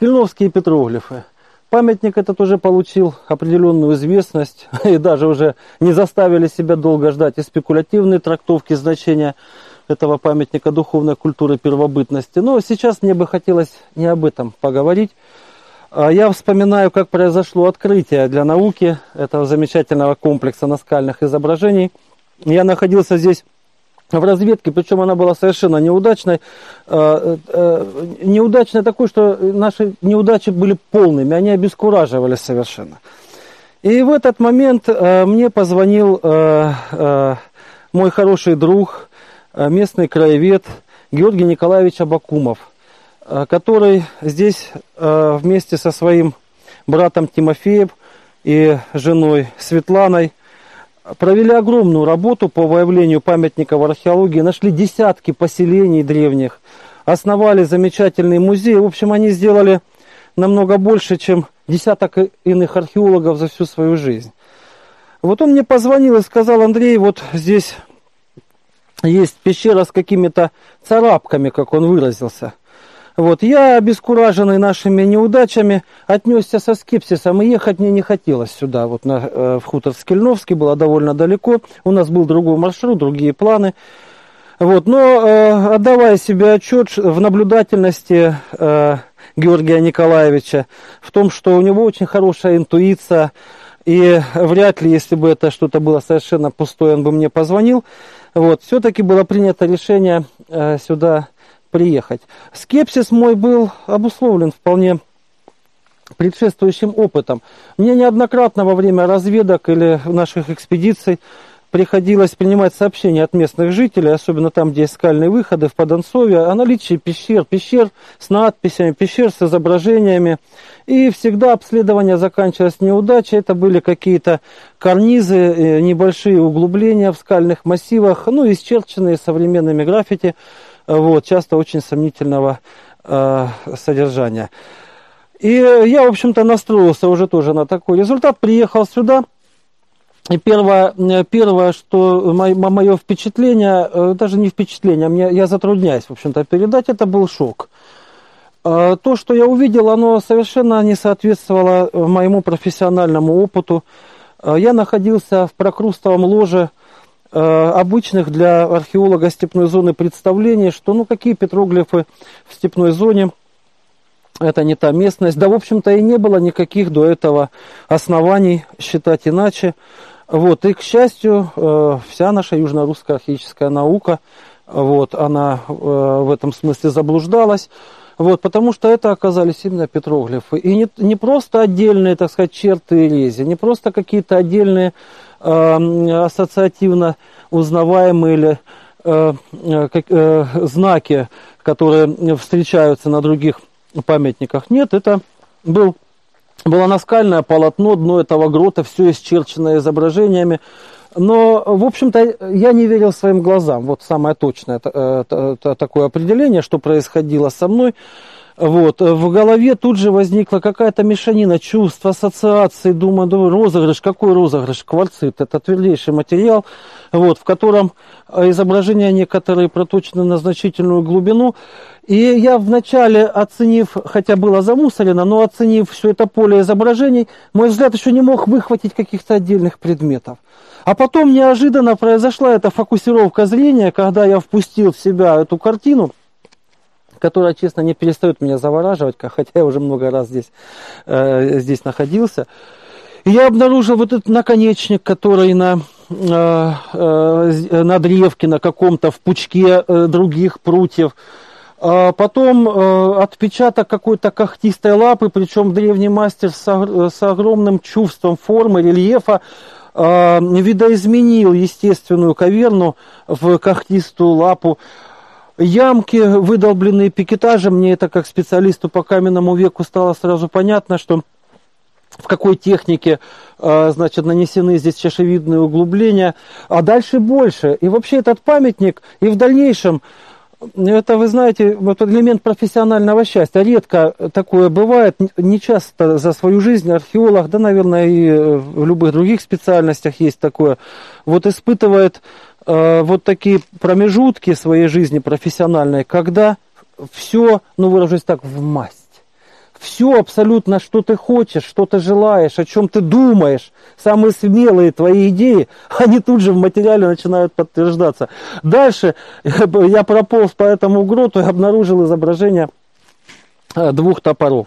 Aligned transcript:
Скельновские 0.00 0.50
петроглифы. 0.50 1.24
Памятник 1.68 2.16
этот 2.16 2.40
уже 2.40 2.56
получил 2.56 3.14
определенную 3.28 3.92
известность 3.96 4.66
и 4.84 4.96
даже 4.96 5.26
уже 5.26 5.56
не 5.78 5.92
заставили 5.92 6.46
себя 6.46 6.76
долго 6.76 7.12
ждать 7.12 7.34
и 7.36 7.42
спекулятивные 7.42 8.18
трактовки 8.18 8.72
значения 8.72 9.34
этого 9.88 10.16
памятника 10.16 10.72
духовной 10.72 11.16
культуры 11.16 11.58
первобытности. 11.58 12.38
Но 12.38 12.58
сейчас 12.60 13.02
мне 13.02 13.12
бы 13.12 13.26
хотелось 13.26 13.74
не 13.94 14.06
об 14.06 14.24
этом 14.24 14.54
поговорить. 14.62 15.10
А 15.90 16.10
я 16.10 16.32
вспоминаю, 16.32 16.90
как 16.90 17.10
произошло 17.10 17.66
открытие 17.66 18.28
для 18.28 18.44
науки 18.44 18.96
этого 19.12 19.44
замечательного 19.44 20.14
комплекса 20.14 20.66
наскальных 20.66 21.22
изображений. 21.22 21.92
Я 22.46 22.64
находился 22.64 23.18
здесь 23.18 23.44
в 24.18 24.24
разведке, 24.24 24.72
причем 24.72 25.00
она 25.00 25.14
была 25.14 25.34
совершенно 25.34 25.76
неудачной. 25.76 26.40
Э, 26.86 27.36
э, 27.48 27.86
неудачной 28.22 28.82
такой, 28.82 29.08
что 29.08 29.36
наши 29.40 29.94
неудачи 30.02 30.50
были 30.50 30.76
полными, 30.90 31.34
они 31.34 31.50
обескураживали 31.50 32.34
совершенно. 32.34 32.98
И 33.82 34.02
в 34.02 34.10
этот 34.10 34.40
момент 34.40 34.88
э, 34.88 35.24
мне 35.24 35.50
позвонил 35.50 36.20
мой 37.92 38.10
хороший 38.10 38.54
друг, 38.54 39.08
местный 39.54 40.06
краевед 40.06 40.64
Георгий 41.10 41.42
Николаевич 41.42 42.00
Абакумов, 42.00 42.58
который 43.48 44.04
здесь 44.20 44.70
вместе 44.96 45.76
со 45.76 45.90
своим 45.90 46.34
братом 46.86 47.26
Тимофеем 47.26 47.90
и 48.44 48.78
женой 48.94 49.48
Светланой 49.58 50.32
провели 51.18 51.50
огромную 51.50 52.04
работу 52.04 52.48
по 52.48 52.66
выявлению 52.66 53.20
памятников 53.20 53.82
археологии, 53.82 54.40
нашли 54.40 54.70
десятки 54.70 55.32
поселений 55.32 56.02
древних, 56.02 56.60
основали 57.04 57.64
замечательный 57.64 58.38
музей. 58.38 58.76
В 58.76 58.84
общем, 58.84 59.12
они 59.12 59.30
сделали 59.30 59.80
намного 60.36 60.78
больше, 60.78 61.16
чем 61.16 61.46
десяток 61.68 62.16
иных 62.44 62.76
археологов 62.76 63.38
за 63.38 63.48
всю 63.48 63.66
свою 63.66 63.96
жизнь. 63.96 64.32
Вот 65.22 65.42
он 65.42 65.50
мне 65.50 65.64
позвонил 65.64 66.16
и 66.16 66.22
сказал, 66.22 66.62
Андрей, 66.62 66.96
вот 66.96 67.22
здесь 67.32 67.74
есть 69.02 69.36
пещера 69.36 69.84
с 69.84 69.92
какими-то 69.92 70.50
царапками, 70.82 71.50
как 71.50 71.72
он 71.74 71.86
выразился. 71.86 72.54
Вот, 73.16 73.42
я, 73.42 73.76
обескураженный 73.76 74.58
нашими 74.58 75.02
неудачами, 75.02 75.82
отнесся 76.06 76.58
со 76.58 76.74
скепсисом, 76.74 77.42
и 77.42 77.48
ехать 77.48 77.78
мне 77.78 77.90
не 77.90 78.02
хотелось 78.02 78.50
сюда, 78.50 78.86
вот 78.86 79.04
на, 79.04 79.20
э, 79.22 79.58
в 79.62 79.66
хутор 79.66 79.92
Скельновский, 79.94 80.54
было 80.54 80.76
довольно 80.76 81.14
далеко, 81.14 81.58
у 81.84 81.90
нас 81.90 82.08
был 82.08 82.24
другой 82.24 82.56
маршрут, 82.56 82.98
другие 82.98 83.32
планы. 83.32 83.74
Вот, 84.58 84.86
но 84.86 84.98
э, 84.98 85.74
отдавая 85.74 86.18
себе 86.18 86.52
отчет 86.52 86.96
в 86.96 87.20
наблюдательности 87.20 88.36
э, 88.52 88.96
Георгия 89.36 89.80
Николаевича, 89.80 90.66
в 91.00 91.10
том, 91.12 91.30
что 91.30 91.56
у 91.56 91.60
него 91.62 91.82
очень 91.82 92.06
хорошая 92.06 92.58
интуиция, 92.58 93.32
и 93.86 94.20
вряд 94.34 94.82
ли, 94.82 94.90
если 94.90 95.14
бы 95.14 95.30
это 95.30 95.50
что-то 95.50 95.80
было 95.80 96.00
совершенно 96.00 96.50
пустое, 96.50 96.94
он 96.94 97.02
бы 97.02 97.10
мне 97.10 97.30
позвонил. 97.30 97.84
Вот, 98.34 98.62
все-таки 98.62 99.02
было 99.02 99.24
принято 99.24 99.64
решение 99.64 100.24
э, 100.48 100.76
сюда 100.78 101.28
приехать. 101.70 102.20
Скепсис 102.52 103.10
мой 103.10 103.34
был 103.34 103.70
обусловлен 103.86 104.52
вполне 104.52 104.98
предшествующим 106.16 106.92
опытом. 106.96 107.42
Мне 107.78 107.94
неоднократно 107.94 108.64
во 108.64 108.74
время 108.74 109.06
разведок 109.06 109.68
или 109.68 110.00
наших 110.04 110.50
экспедиций 110.50 111.18
приходилось 111.70 112.34
принимать 112.34 112.74
сообщения 112.74 113.22
от 113.22 113.32
местных 113.32 113.72
жителей, 113.72 114.10
особенно 114.10 114.50
там, 114.50 114.72
где 114.72 114.82
есть 114.82 114.94
скальные 114.94 115.30
выходы, 115.30 115.68
в 115.68 115.74
Подонцовье, 115.74 116.40
о 116.40 116.54
наличии 116.54 116.96
пещер, 116.96 117.44
пещер 117.44 117.90
с 118.18 118.28
надписями, 118.28 118.92
пещер 118.92 119.30
с 119.30 119.40
изображениями. 119.40 120.38
И 120.86 121.10
всегда 121.10 121.52
обследование 121.52 122.16
заканчивалось 122.16 122.80
неудачей. 122.80 123.38
Это 123.38 123.54
были 123.54 123.78
какие-то 123.78 124.40
карнизы, 124.78 125.36
э, 125.36 125.80
небольшие 125.80 126.40
углубления 126.40 127.12
в 127.12 127.16
скальных 127.16 127.64
массивах, 127.64 128.26
ну, 128.26 128.50
исчерченные 128.50 129.16
современными 129.16 129.84
граффити 129.84 130.34
вот, 130.98 131.24
часто 131.24 131.56
очень 131.56 131.80
сомнительного 131.80 132.60
э, 133.04 133.46
содержания. 133.76 134.50
И 135.38 135.52
я, 135.52 136.04
в 136.04 136.08
общем-то, 136.08 136.44
настроился 136.44 137.08
уже 137.08 137.26
тоже 137.26 137.54
на 137.54 137.66
такой 137.66 137.98
результат, 137.98 138.38
приехал 138.38 138.86
сюда, 138.86 139.24
и 140.28 140.36
первое, 140.36 140.94
первое 141.30 141.72
что 141.72 142.32
мое 142.34 142.96
впечатление, 142.96 143.88
э, 143.92 144.14
даже 144.14 144.36
не 144.36 144.48
впечатление, 144.48 145.06
а 145.06 145.08
мне, 145.08 145.30
я 145.32 145.46
затрудняюсь, 145.46 146.04
в 146.04 146.12
общем-то, 146.12 146.44
передать, 146.44 146.88
это 146.88 147.06
был 147.06 147.26
шок. 147.28 147.70
Э, 148.64 148.96
то, 149.00 149.16
что 149.16 149.32
я 149.32 149.46
увидел, 149.46 149.88
оно 149.88 150.20
совершенно 150.20 150.82
не 150.82 150.94
соответствовало 150.94 151.88
моему 151.92 152.42
профессиональному 152.42 153.42
опыту. 153.42 153.84
Э, 154.42 154.56
я 154.58 154.72
находился 154.72 155.46
в 155.46 155.54
прокрустовом 155.54 156.24
ложе 156.24 156.70
Э, 156.70 156.79
обычных 157.32 158.30
для 158.30 158.64
археолога 158.64 159.30
степной 159.30 159.68
зоны 159.68 159.94
представлений, 159.94 160.70
что 160.70 160.94
ну 160.94 161.04
какие 161.04 161.34
петроглифы 161.34 162.06
в 162.48 162.54
степной 162.54 162.92
зоне, 162.92 163.30
это 164.40 164.64
не 164.64 164.74
та 164.74 164.90
местность. 164.90 165.38
Да, 165.38 165.48
в 165.48 165.52
общем-то, 165.52 165.92
и 165.92 166.02
не 166.02 166.16
было 166.16 166.38
никаких 166.38 166.90
до 166.90 167.04
этого 167.04 167.50
оснований 167.88 168.64
считать 168.78 169.22
иначе. 169.24 169.74
Вот, 170.26 170.64
и, 170.64 170.72
к 170.74 170.80
счастью, 170.80 171.50
э, 171.56 171.98
вся 172.08 172.32
наша 172.32 172.56
южно-русская 172.56 173.14
археологическая 173.14 173.68
наука, 173.68 174.20
вот, 174.66 175.14
она 175.14 175.60
э, 175.68 175.72
в 175.72 176.30
этом 176.32 176.52
смысле 176.52 176.90
заблуждалась. 176.90 177.68
Вот, 178.20 178.42
потому 178.42 178.74
что 178.74 178.90
это 178.90 179.12
оказались 179.12 179.60
именно 179.64 179.88
петроглифы. 179.88 180.58
И 180.58 180.76
не, 180.76 180.86
не 180.98 181.16
просто 181.16 181.62
отдельные, 181.62 182.16
так 182.16 182.30
сказать, 182.30 182.52
черты 182.52 183.08
рези, 183.08 183.44
не 183.44 183.56
просто 183.56 183.92
какие-то 183.92 184.36
отдельные 184.36 184.92
э, 185.40 186.24
ассоциативно 186.26 187.16
узнаваемые 187.50 188.34
или 188.34 188.58
э, 189.04 189.32
как, 189.90 190.04
э, 190.10 190.44
знаки, 190.66 191.28
которые 191.62 192.36
встречаются 192.36 193.08
на 193.08 193.22
других 193.22 193.58
памятниках. 194.04 194.68
Нет, 194.68 194.92
это 194.92 195.20
был, 195.64 195.96
было 196.66 196.86
наскальное 196.86 197.40
полотно, 197.40 197.96
дно 197.96 198.20
этого 198.20 198.50
грота, 198.50 198.82
все 198.82 199.12
исчерченное 199.12 199.78
изображениями. 199.78 200.60
Но, 201.16 201.62
в 201.66 201.84
общем-то, 201.84 202.36
я 202.52 202.72
не 202.72 202.86
верил 202.86 203.12
своим 203.12 203.42
глазам. 203.42 203.84
Вот 203.86 204.02
самое 204.02 204.34
точное 204.34 204.80
э, 204.82 205.56
такое 205.60 206.06
определение, 206.06 206.62
что 206.62 206.78
происходило 206.78 207.48
со 207.48 207.68
мной. 207.68 207.94
Вот. 208.60 209.00
В 209.00 209.30
голове 209.30 209.74
тут 209.74 209.96
же 209.96 210.10
возникла 210.10 210.60
какая-то 210.60 211.02
мешанина 211.02 211.58
чувств, 211.58 212.04
ассоциаций. 212.04 212.92
Думаю, 212.92 213.26
думаю, 213.26 213.50
розыгрыш, 213.50 214.02
какой 214.02 214.34
розыгрыш? 214.34 214.84
Кварцит, 214.84 215.40
это 215.40 215.60
твердейший 215.60 216.12
материал, 216.12 216.66
вот, 217.10 217.38
в 217.38 217.44
котором 217.44 217.92
изображения 218.30 219.12
некоторые 219.12 219.70
проточены 219.70 220.24
на 220.24 220.36
значительную 220.36 221.00
глубину. 221.00 221.54
И 222.06 222.16
я 222.16 222.58
вначале, 222.58 223.24
оценив, 223.24 223.96
хотя 224.04 224.36
было 224.36 224.60
замусорено, 224.60 225.24
но 225.24 225.40
оценив 225.40 225.90
все 225.90 226.10
это 226.10 226.26
поле 226.26 226.60
изображений, 226.60 227.28
мой 227.54 227.70
взгляд 227.70 227.94
еще 227.94 228.12
не 228.12 228.20
мог 228.20 228.46
выхватить 228.46 228.92
каких-то 228.92 229.36
отдельных 229.36 229.78
предметов. 229.78 230.36
А 230.84 230.94
потом 230.94 231.32
неожиданно 231.32 231.96
произошла 231.96 232.54
эта 232.54 232.70
фокусировка 232.70 233.46
зрения, 233.46 233.90
когда 233.90 234.26
я 234.26 234.38
впустил 234.38 234.92
в 234.92 234.98
себя 234.98 235.40
эту 235.40 235.56
картину, 235.56 236.10
которая, 237.20 237.54
честно, 237.54 237.82
не 237.82 237.94
перестает 237.94 238.40
меня 238.40 238.58
завораживать, 238.58 239.16
хотя 239.18 239.50
я 239.54 239.64
уже 239.64 239.78
много 239.78 240.10
раз 240.10 240.26
здесь, 240.26 240.50
э, 241.06 241.60
здесь 241.60 241.84
находился. 241.84 242.46
И 243.24 243.30
я 243.30 243.46
обнаружил 243.46 243.96
вот 243.96 244.12
этот 244.12 244.28
наконечник, 244.28 245.02
который 245.02 245.52
на, 245.54 245.80
э, 246.08 246.72
э, 246.94 247.82
на 247.82 247.98
древке, 247.98 248.48
на 248.48 248.58
каком-то 248.58 249.10
в 249.10 249.20
пучке 249.20 249.84
э, 249.86 250.06
других 250.08 250.60
прутьев. 250.60 251.14
А 251.82 252.12
потом 252.12 252.68
э, 252.68 253.22
отпечаток 253.22 253.88
какой-то 253.88 254.30
когтистой 254.30 254.92
лапы, 254.92 255.30
причем 255.30 255.72
древний 255.72 256.10
мастер 256.10 256.50
с, 256.50 256.64
с 256.64 257.22
огромным 257.22 257.78
чувством 257.78 258.36
формы, 258.36 258.82
рельефа 258.82 259.40
э, 259.94 260.40
видоизменил 260.40 261.54
естественную 261.54 262.34
каверну 262.34 262.96
в 263.26 263.58
когтистую 263.58 264.30
лапу. 264.30 264.78
Ямки, 265.60 266.16
выдолбленные 266.16 267.10
пикетажем, 267.10 267.76
мне 267.76 267.92
это 267.92 268.08
как 268.08 268.26
специалисту 268.26 268.88
по 268.88 269.02
каменному 269.02 269.54
веку 269.54 269.84
стало 269.84 270.14
сразу 270.14 270.48
понятно, 270.48 270.96
что 270.96 271.22
в 272.08 272.26
какой 272.26 272.56
технике, 272.56 273.20
э, 273.58 273.92
значит, 273.94 274.24
нанесены 274.24 274.78
здесь 274.78 274.94
чашевидные 274.94 275.60
углубления, 275.60 276.34
а 276.70 276.80
дальше 276.80 277.20
больше. 277.20 277.76
И 277.80 277.88
вообще 277.88 278.16
этот 278.16 278.40
памятник 278.40 279.02
и 279.20 279.28
в 279.28 279.36
дальнейшем 279.36 280.00
это, 280.76 281.16
вы 281.16 281.28
знаете, 281.28 281.74
вот 281.74 282.02
элемент 282.02 282.42
профессионального 282.42 283.24
счастья. 283.24 283.62
Редко 283.62 284.14
такое 284.32 284.68
бывает, 284.68 285.16
не 285.38 285.58
часто 285.58 286.18
за 286.18 286.32
свою 286.32 286.60
жизнь 286.60 286.90
археолог, 286.90 287.48
да, 287.48 287.58
наверное, 287.58 288.06
и 288.06 288.30
в 288.30 288.84
любых 288.84 289.12
других 289.12 289.40
специальностях 289.40 290.20
есть 290.20 290.38
такое, 290.38 290.76
вот 291.24 291.46
испытывает 291.46 292.20
э, 292.72 293.02
вот 293.02 293.24
такие 293.24 293.60
промежутки 293.80 294.54
своей 294.54 294.88
жизни 294.88 295.18
профессиональной, 295.18 296.04
когда 296.04 296.56
все, 297.12 297.62
ну, 297.76 297.90
выражусь 297.90 298.22
так, 298.22 298.44
в 298.44 298.60
масть 298.60 299.00
все 299.80 300.18
абсолютно, 300.18 300.78
что 300.78 301.00
ты 301.00 301.16
хочешь, 301.16 301.64
что 301.64 301.86
ты 301.86 301.98
желаешь, 301.98 302.58
о 302.58 302.66
чем 302.66 302.88
ты 302.88 303.00
думаешь, 303.00 303.72
самые 303.96 304.32
смелые 304.32 304.92
твои 304.92 305.30
идеи, 305.30 305.68
они 305.98 306.20
тут 306.20 306.42
же 306.42 306.52
в 306.52 306.58
материале 306.58 307.08
начинают 307.08 307.54
подтверждаться. 307.54 308.28
Дальше 308.62 309.14
я 309.42 310.04
прополз 310.04 310.52
по 310.52 310.64
этому 310.64 311.04
гроту 311.04 311.40
и 311.40 311.44
обнаружил 311.44 312.04
изображение 312.04 312.68
э, 313.74 313.92
двух 313.92 314.20
топоров. 314.20 314.66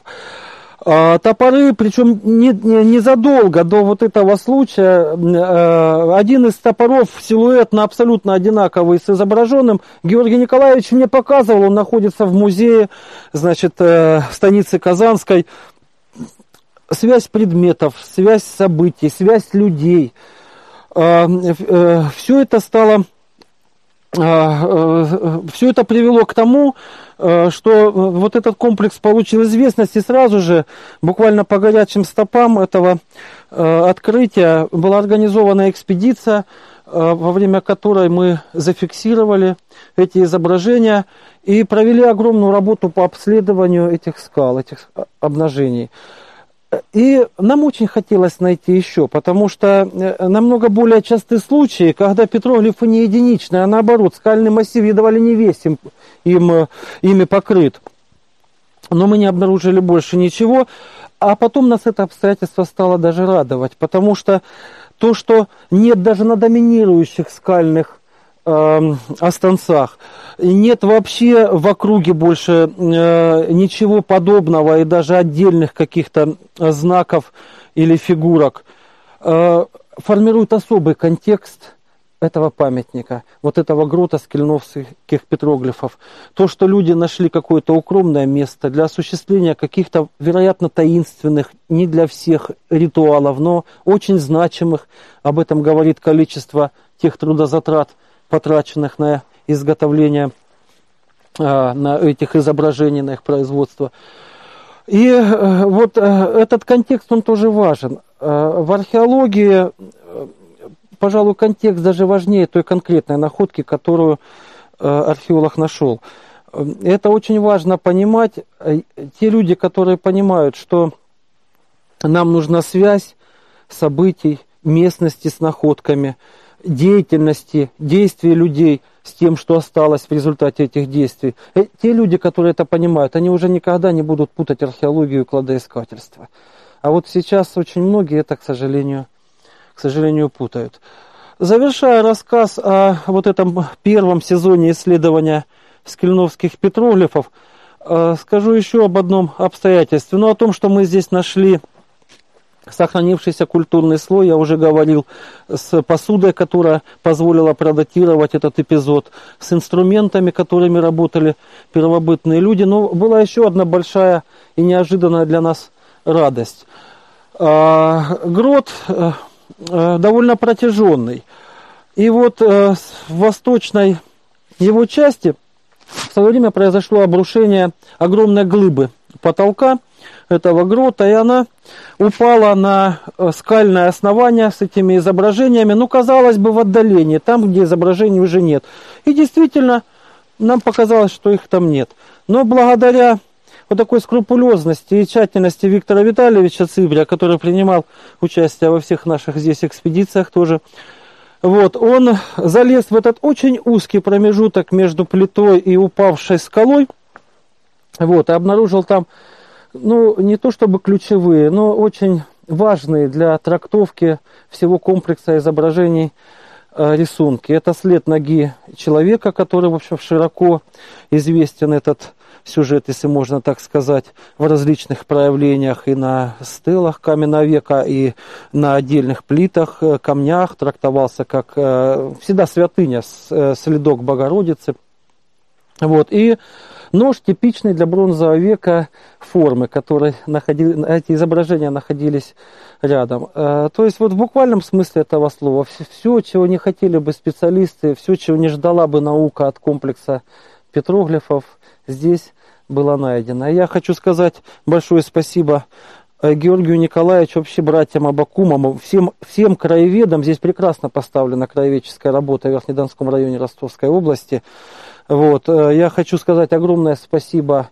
А, 0.85 1.17
топоры, 1.19 1.73
причем 1.73 2.19
незадолго 2.23 3.59
не, 3.59 3.63
не 3.63 3.69
до 3.69 3.83
вот 3.85 4.03
этого 4.03 4.35
случая, 4.35 5.15
э, 5.15 6.13
один 6.13 6.47
из 6.47 6.55
топоров 6.55 7.07
силуэтно 7.21 7.83
абсолютно 7.83 8.33
одинаковый 8.33 8.99
с 8.99 9.09
изображенным, 9.09 9.79
Георгий 10.03 10.35
Николаевич 10.35 10.91
мне 10.91 11.07
показывал, 11.07 11.63
он 11.63 11.73
находится 11.73 12.25
в 12.25 12.33
музее, 12.33 12.89
значит, 13.31 13.75
э, 13.79 14.23
в 14.29 14.33
станице 14.33 14.77
Казанской. 14.77 15.45
Связь 16.91 17.29
предметов, 17.29 17.93
связь 18.03 18.43
событий, 18.43 19.09
связь 19.09 19.53
людей. 19.53 20.13
А, 20.93 21.27
э, 21.27 22.03
Все 22.15 22.41
это 22.41 22.59
стало 22.59 23.05
все 24.15 25.69
это 25.69 25.83
привело 25.85 26.23
к 26.23 26.35
тому, 26.35 26.75
что 27.17 27.71
э, 27.71 27.89
вот 27.89 28.35
этот 28.35 28.55
комплекс 28.57 28.97
получил 28.99 29.43
известность, 29.43 29.95
и 29.95 30.01
сразу 30.01 30.39
же, 30.39 30.65
буквально 31.01 31.45
по 31.45 31.59
горячим 31.59 32.03
стопам 32.03 32.59
этого 32.59 32.97
э, 33.51 33.83
открытия, 33.89 34.67
была 34.71 34.99
организована 34.99 35.69
экспедиция, 35.69 36.45
во 36.85 37.31
время 37.31 37.61
которой 37.61 38.07
мы 38.09 38.41
зафиксировали 38.51 39.55
эти 39.95 40.23
изображения 40.23 41.05
и 41.43 41.63
провели 41.63 42.03
огромную 42.03 42.51
работу 42.51 42.89
по 42.89 43.03
обследованию 43.03 43.89
этих 43.89 44.19
скал, 44.19 44.59
этих 44.59 44.91
обнажений. 45.19 45.89
И 46.91 47.25
нам 47.37 47.63
очень 47.63 47.87
хотелось 47.87 48.39
найти 48.39 48.73
еще, 48.73 49.07
потому 49.07 49.49
что 49.49 49.89
намного 50.19 50.69
более 50.69 51.01
частые 51.01 51.39
случаи, 51.39 51.91
когда 51.91 52.25
петроглифы 52.25 52.87
не 52.87 53.03
единичные, 53.03 53.63
а 53.63 53.67
наоборот, 53.67 54.15
скальный 54.15 54.49
массив 54.49 54.83
едва 54.83 55.11
ли 55.11 55.21
не 55.21 55.35
весь 55.35 55.65
им 56.23 56.51
э, 56.51 56.67
ими 57.01 57.25
покрыт. 57.25 57.81
Но 58.89 59.07
мы 59.07 59.17
не 59.17 59.25
обнаружили 59.25 59.79
больше 59.79 60.17
ничего. 60.17 60.67
А 61.19 61.35
потом 61.35 61.69
нас 61.69 61.81
это 61.85 62.03
обстоятельство 62.03 62.65
стало 62.65 62.97
даже 62.97 63.25
радовать, 63.25 63.77
потому 63.77 64.13
что 64.13 64.41
то, 64.97 65.13
что 65.13 65.47
нет 65.71 66.03
даже 66.03 66.25
на 66.25 66.35
доминирующих 66.35 67.29
скальных 67.29 67.99
э, 68.45 68.93
останцах, 69.19 69.97
нет 70.37 70.83
вообще 70.83 71.47
в 71.49 71.65
округе 71.67 72.13
больше 72.13 72.69
э, 72.75 73.51
ничего 73.51 74.01
подобного 74.01 74.79
и 74.79 74.83
даже 74.83 75.15
отдельных 75.15 75.73
каких-то 75.73 76.35
знаков 76.57 77.31
или 77.75 77.95
фигурок, 77.95 78.65
э, 79.21 79.65
формирует 79.97 80.53
особый 80.53 80.95
контекст 80.95 81.75
этого 82.23 82.49
памятника, 82.49 83.23
вот 83.41 83.57
этого 83.57 83.85
грота 83.85 84.17
скельновских 84.17 85.25
петроглифов. 85.27 85.97
То, 86.33 86.47
что 86.47 86.67
люди 86.67 86.93
нашли 86.93 87.29
какое-то 87.29 87.73
укромное 87.73 88.25
место 88.25 88.69
для 88.69 88.85
осуществления 88.85 89.55
каких-то, 89.55 90.07
вероятно, 90.19 90.69
таинственных, 90.69 91.51
не 91.69 91.87
для 91.87 92.07
всех 92.07 92.51
ритуалов, 92.69 93.39
но 93.39 93.65
очень 93.85 94.19
значимых. 94.19 94.87
Об 95.21 95.39
этом 95.39 95.61
говорит 95.61 95.99
количество 95.99 96.71
тех 96.97 97.17
трудозатрат, 97.17 97.89
потраченных 98.29 98.97
на 98.97 99.23
изготовление 99.47 100.31
а, 101.39 101.73
на 101.73 101.97
этих 101.97 102.35
изображений, 102.35 103.01
на 103.01 103.13
их 103.13 103.23
производство. 103.23 103.91
И 104.87 105.07
э, 105.07 105.65
вот 105.65 105.97
э, 105.97 106.01
этот 106.01 106.65
контекст, 106.65 107.11
он 107.11 107.21
тоже 107.21 107.49
важен. 107.49 107.99
Э, 108.19 108.53
в 108.57 108.71
археологии 108.71 109.71
пожалуй, 111.03 111.35
контекст 111.35 111.83
даже 111.83 112.05
важнее 112.05 112.47
той 112.47 112.63
конкретной 112.63 113.17
находки, 113.17 113.61
которую 113.61 114.21
э, 114.79 114.87
археолог 114.87 115.57
нашел. 115.57 115.99
Это 116.81 117.09
очень 117.09 117.41
важно 117.41 117.77
понимать. 117.77 118.35
Э, 118.61 118.79
те 119.19 119.29
люди, 119.29 119.53
которые 119.53 119.97
понимают, 119.97 120.55
что 120.55 120.93
нам 122.03 122.31
нужна 122.31 122.61
связь 122.61 123.17
событий, 123.67 124.39
местности 124.63 125.27
с 125.27 125.41
находками, 125.41 126.15
деятельности, 126.63 127.69
действий 127.79 128.33
людей 128.33 128.81
с 129.03 129.11
тем, 129.11 129.35
что 129.35 129.57
осталось 129.57 130.03
в 130.03 130.11
результате 130.13 130.63
этих 130.63 130.89
действий. 130.89 131.35
Э, 131.53 131.65
те 131.81 131.91
люди, 131.91 132.15
которые 132.15 132.51
это 132.51 132.63
понимают, 132.63 133.17
они 133.17 133.29
уже 133.29 133.49
никогда 133.49 133.91
не 133.91 134.03
будут 134.03 134.31
путать 134.31 134.63
археологию 134.63 135.23
и 135.23 135.25
кладоискательство. 135.25 136.29
А 136.81 136.91
вот 136.91 137.09
сейчас 137.09 137.57
очень 137.57 137.81
многие 137.81 138.19
это, 138.19 138.37
к 138.37 138.43
сожалению, 138.43 139.07
к 139.73 139.79
сожалению, 139.79 140.29
путают. 140.29 140.79
Завершая 141.39 142.03
рассказ 142.03 142.59
о 142.59 142.97
вот 143.07 143.27
этом 143.27 143.65
первом 143.81 144.21
сезоне 144.21 144.71
исследования 144.71 145.45
скельновских 145.83 146.57
петроглифов, 146.57 147.31
э, 147.81 148.15
скажу 148.19 148.53
еще 148.53 148.85
об 148.85 148.97
одном 148.97 149.33
обстоятельстве. 149.37 150.17
Ну, 150.17 150.29
о 150.29 150.35
том, 150.35 150.53
что 150.53 150.69
мы 150.69 150.85
здесь 150.85 151.11
нашли 151.11 151.59
сохранившийся 152.69 153.45
культурный 153.45 153.97
слой, 153.97 154.27
я 154.27 154.37
уже 154.37 154.57
говорил, 154.57 155.05
с 155.49 155.81
посудой, 155.81 156.33
которая 156.33 156.81
позволила 157.01 157.53
продатировать 157.53 158.35
этот 158.35 158.59
эпизод, 158.59 159.11
с 159.39 159.51
инструментами, 159.51 160.31
которыми 160.31 160.79
работали 160.79 161.35
первобытные 161.73 162.39
люди. 162.39 162.63
Но 162.63 162.87
была 162.89 163.19
еще 163.19 163.45
одна 163.45 163.65
большая 163.65 164.23
и 164.55 164.61
неожиданная 164.61 165.25
для 165.25 165.41
нас 165.41 165.71
радость. 166.05 166.65
А, 167.37 168.19
грот 168.23 168.71
э, 168.87 169.11
довольно 169.57 170.35
протяженный. 170.35 171.23
И 171.95 172.09
вот 172.09 172.41
э, 172.41 172.73
в 173.07 173.15
восточной 173.15 173.97
его 174.57 174.85
части 174.85 175.35
в 175.85 176.13
свое 176.13 176.29
время 176.29 176.51
произошло 176.51 177.01
обрушение 177.01 177.71
огромной 177.99 178.45
глыбы 178.45 178.89
потолка 179.21 179.77
этого 180.27 180.63
грота, 180.65 181.07
и 181.07 181.11
она 181.11 181.45
упала 181.99 182.55
на 182.55 182.99
э, 183.17 183.29
скальное 183.35 183.87
основание 183.87 184.49
с 184.49 184.61
этими 184.61 184.97
изображениями, 184.97 185.73
ну, 185.73 185.87
казалось 185.87 186.37
бы, 186.37 186.51
в 186.51 186.59
отдалении, 186.59 187.19
там, 187.19 187.51
где 187.51 187.63
изображений 187.63 188.19
уже 188.19 188.41
нет. 188.41 188.63
И 189.05 189.13
действительно, 189.13 189.83
нам 190.39 190.61
показалось, 190.61 191.11
что 191.11 191.29
их 191.29 191.47
там 191.47 191.69
нет. 191.69 191.91
Но 192.27 192.43
благодаря 192.43 193.19
по 193.67 193.75
такой 193.75 194.01
скрупулезности 194.01 194.95
и 194.95 195.07
тщательности 195.07 195.65
Виктора 195.65 196.01
Витальевича 196.01 196.67
Цыбря, 196.67 197.05
который 197.05 197.39
принимал 197.39 197.85
участие 198.21 198.69
во 198.69 198.79
всех 198.79 199.05
наших 199.05 199.37
здесь 199.37 199.63
экспедициях 199.63 200.31
тоже, 200.31 200.61
вот, 201.41 201.75
он 201.75 202.17
залез 202.37 202.85
в 202.89 202.95
этот 202.95 203.17
очень 203.21 203.59
узкий 203.65 203.99
промежуток 203.99 204.71
между 204.71 205.03
плитой 205.03 205.59
и 205.59 205.75
упавшей 205.75 206.39
скалой, 206.39 206.87
вот, 207.99 208.29
и 208.29 208.33
обнаружил 208.33 208.83
там, 208.83 209.07
ну, 209.73 210.19
не 210.21 210.37
то 210.37 210.51
чтобы 210.51 210.79
ключевые, 210.79 211.49
но 211.49 211.75
очень 211.75 212.23
важные 212.47 213.09
для 213.09 213.37
трактовки 213.37 214.19
всего 214.49 214.79
комплекса 214.79 215.37
изображений 215.37 216.13
рисунки. 216.75 217.51
Это 217.51 217.73
след 217.73 218.07
ноги 218.07 218.53
человека, 218.75 219.31
который, 219.31 219.69
в 219.69 219.75
общем, 219.75 219.97
широко 219.97 220.61
известен 221.11 221.73
этот 221.73 222.13
сюжет, 222.43 222.85
если 222.87 223.07
можно 223.07 223.41
так 223.41 223.59
сказать, 223.59 224.05
в 224.37 224.45
различных 224.45 225.05
проявлениях 225.05 225.87
и 225.87 225.95
на 225.95 226.35
стелах 226.41 227.01
каменного 227.01 227.45
века, 227.45 227.81
и 227.81 228.13
на 228.51 228.75
отдельных 228.75 229.23
плитах, 229.23 229.77
э, 229.81 229.97
камнях, 229.99 230.55
трактовался 230.55 231.25
как 231.25 231.53
э, 231.55 232.13
всегда 232.21 232.47
святыня, 232.47 233.01
э, 233.29 233.55
следок 233.57 234.03
Богородицы. 234.03 234.75
Вот, 235.79 236.07
и 236.11 236.37
нож 236.93 237.19
типичный 237.19 237.73
для 237.73 237.85
бронзового 237.85 238.37
века 238.37 238.87
формы, 239.19 239.67
которые 239.67 240.13
находили, 240.25 240.87
эти 240.87 241.11
изображения 241.11 241.69
находились 241.69 242.35
рядом. 242.81 243.27
То 243.33 243.71
есть 243.79 243.99
вот 243.99 244.13
в 244.13 244.15
буквальном 244.15 244.61
смысле 244.61 245.01
этого 245.01 245.27
слова, 245.29 245.65
все, 245.65 246.21
чего 246.21 246.47
не 246.47 246.57
хотели 246.57 246.97
бы 246.97 247.11
специалисты, 247.11 247.95
все, 247.95 248.15
чего 248.15 248.37
не 248.37 248.47
ждала 248.47 248.87
бы 248.87 249.01
наука 249.01 249.47
от 249.47 249.59
комплекса 249.59 250.21
петроглифов, 250.71 251.43
здесь 251.87 252.33
было 252.69 252.95
найдено. 252.95 253.47
Я 253.47 253.67
хочу 253.67 253.93
сказать 253.93 254.35
большое 254.65 255.01
спасибо 255.01 255.65
э, 255.65 256.02
Георгию 256.23 256.79
Николаевичу, 256.79 257.39
вообще 257.39 257.61
братьям 257.61 258.07
Абакумам, 258.07 258.79
всем, 258.79 259.11
всем 259.27 259.55
краеведам. 259.55 260.23
Здесь 260.23 260.37
прекрасно 260.37 260.89
поставлена 260.89 261.47
краеведческая 261.47 262.13
работа 262.13 262.47
в 262.47 262.51
Верхнедонском 262.51 263.09
районе 263.09 263.37
Ростовской 263.37 263.89
области. 263.89 264.41
Вот. 265.09 265.49
Э, 265.49 265.75
я 265.75 265.89
хочу 265.89 266.17
сказать 266.17 266.53
огромное 266.53 266.95
спасибо 266.95 267.69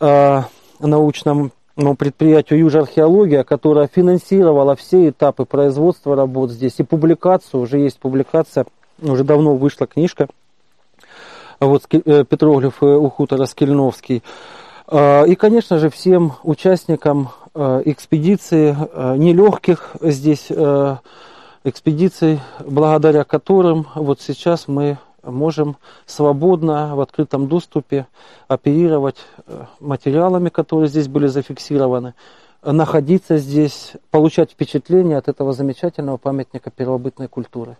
э, 0.00 0.42
научному 0.80 1.50
предприятию 1.98 2.60
Южархеология, 2.60 3.44
которое 3.44 3.88
финансировало 3.88 4.74
все 4.74 5.10
этапы 5.10 5.44
производства 5.44 6.16
работ 6.16 6.50
здесь. 6.50 6.74
И 6.78 6.82
публикацию, 6.82 7.60
уже 7.60 7.78
есть 7.78 7.98
публикация, 7.98 8.64
уже 9.02 9.24
давно 9.24 9.54
вышла 9.54 9.86
книжка– 9.86 10.28
вот 11.66 11.84
э, 11.92 12.24
петроглифы 12.24 12.86
у 12.86 13.08
хутора 13.08 13.46
Скельновский. 13.46 14.22
Э, 14.88 15.26
и, 15.26 15.34
конечно 15.34 15.78
же, 15.78 15.90
всем 15.90 16.34
участникам 16.42 17.30
э, 17.54 17.82
экспедиции, 17.86 18.76
э, 18.78 19.16
нелегких 19.16 19.96
здесь 20.00 20.50
экспедиций, 21.64 22.40
благодаря 22.66 23.22
которым 23.22 23.86
вот 23.94 24.20
сейчас 24.20 24.66
мы 24.66 24.98
можем 25.22 25.76
свободно 26.06 26.96
в 26.96 27.00
открытом 27.00 27.46
доступе 27.46 28.08
оперировать 28.48 29.18
материалами, 29.78 30.48
которые 30.48 30.88
здесь 30.88 31.06
были 31.06 31.28
зафиксированы, 31.28 32.14
находиться 32.64 33.38
здесь, 33.38 33.92
получать 34.10 34.50
впечатление 34.50 35.18
от 35.18 35.28
этого 35.28 35.52
замечательного 35.52 36.16
памятника 36.16 36.72
первобытной 36.72 37.28
культуры. 37.28 37.76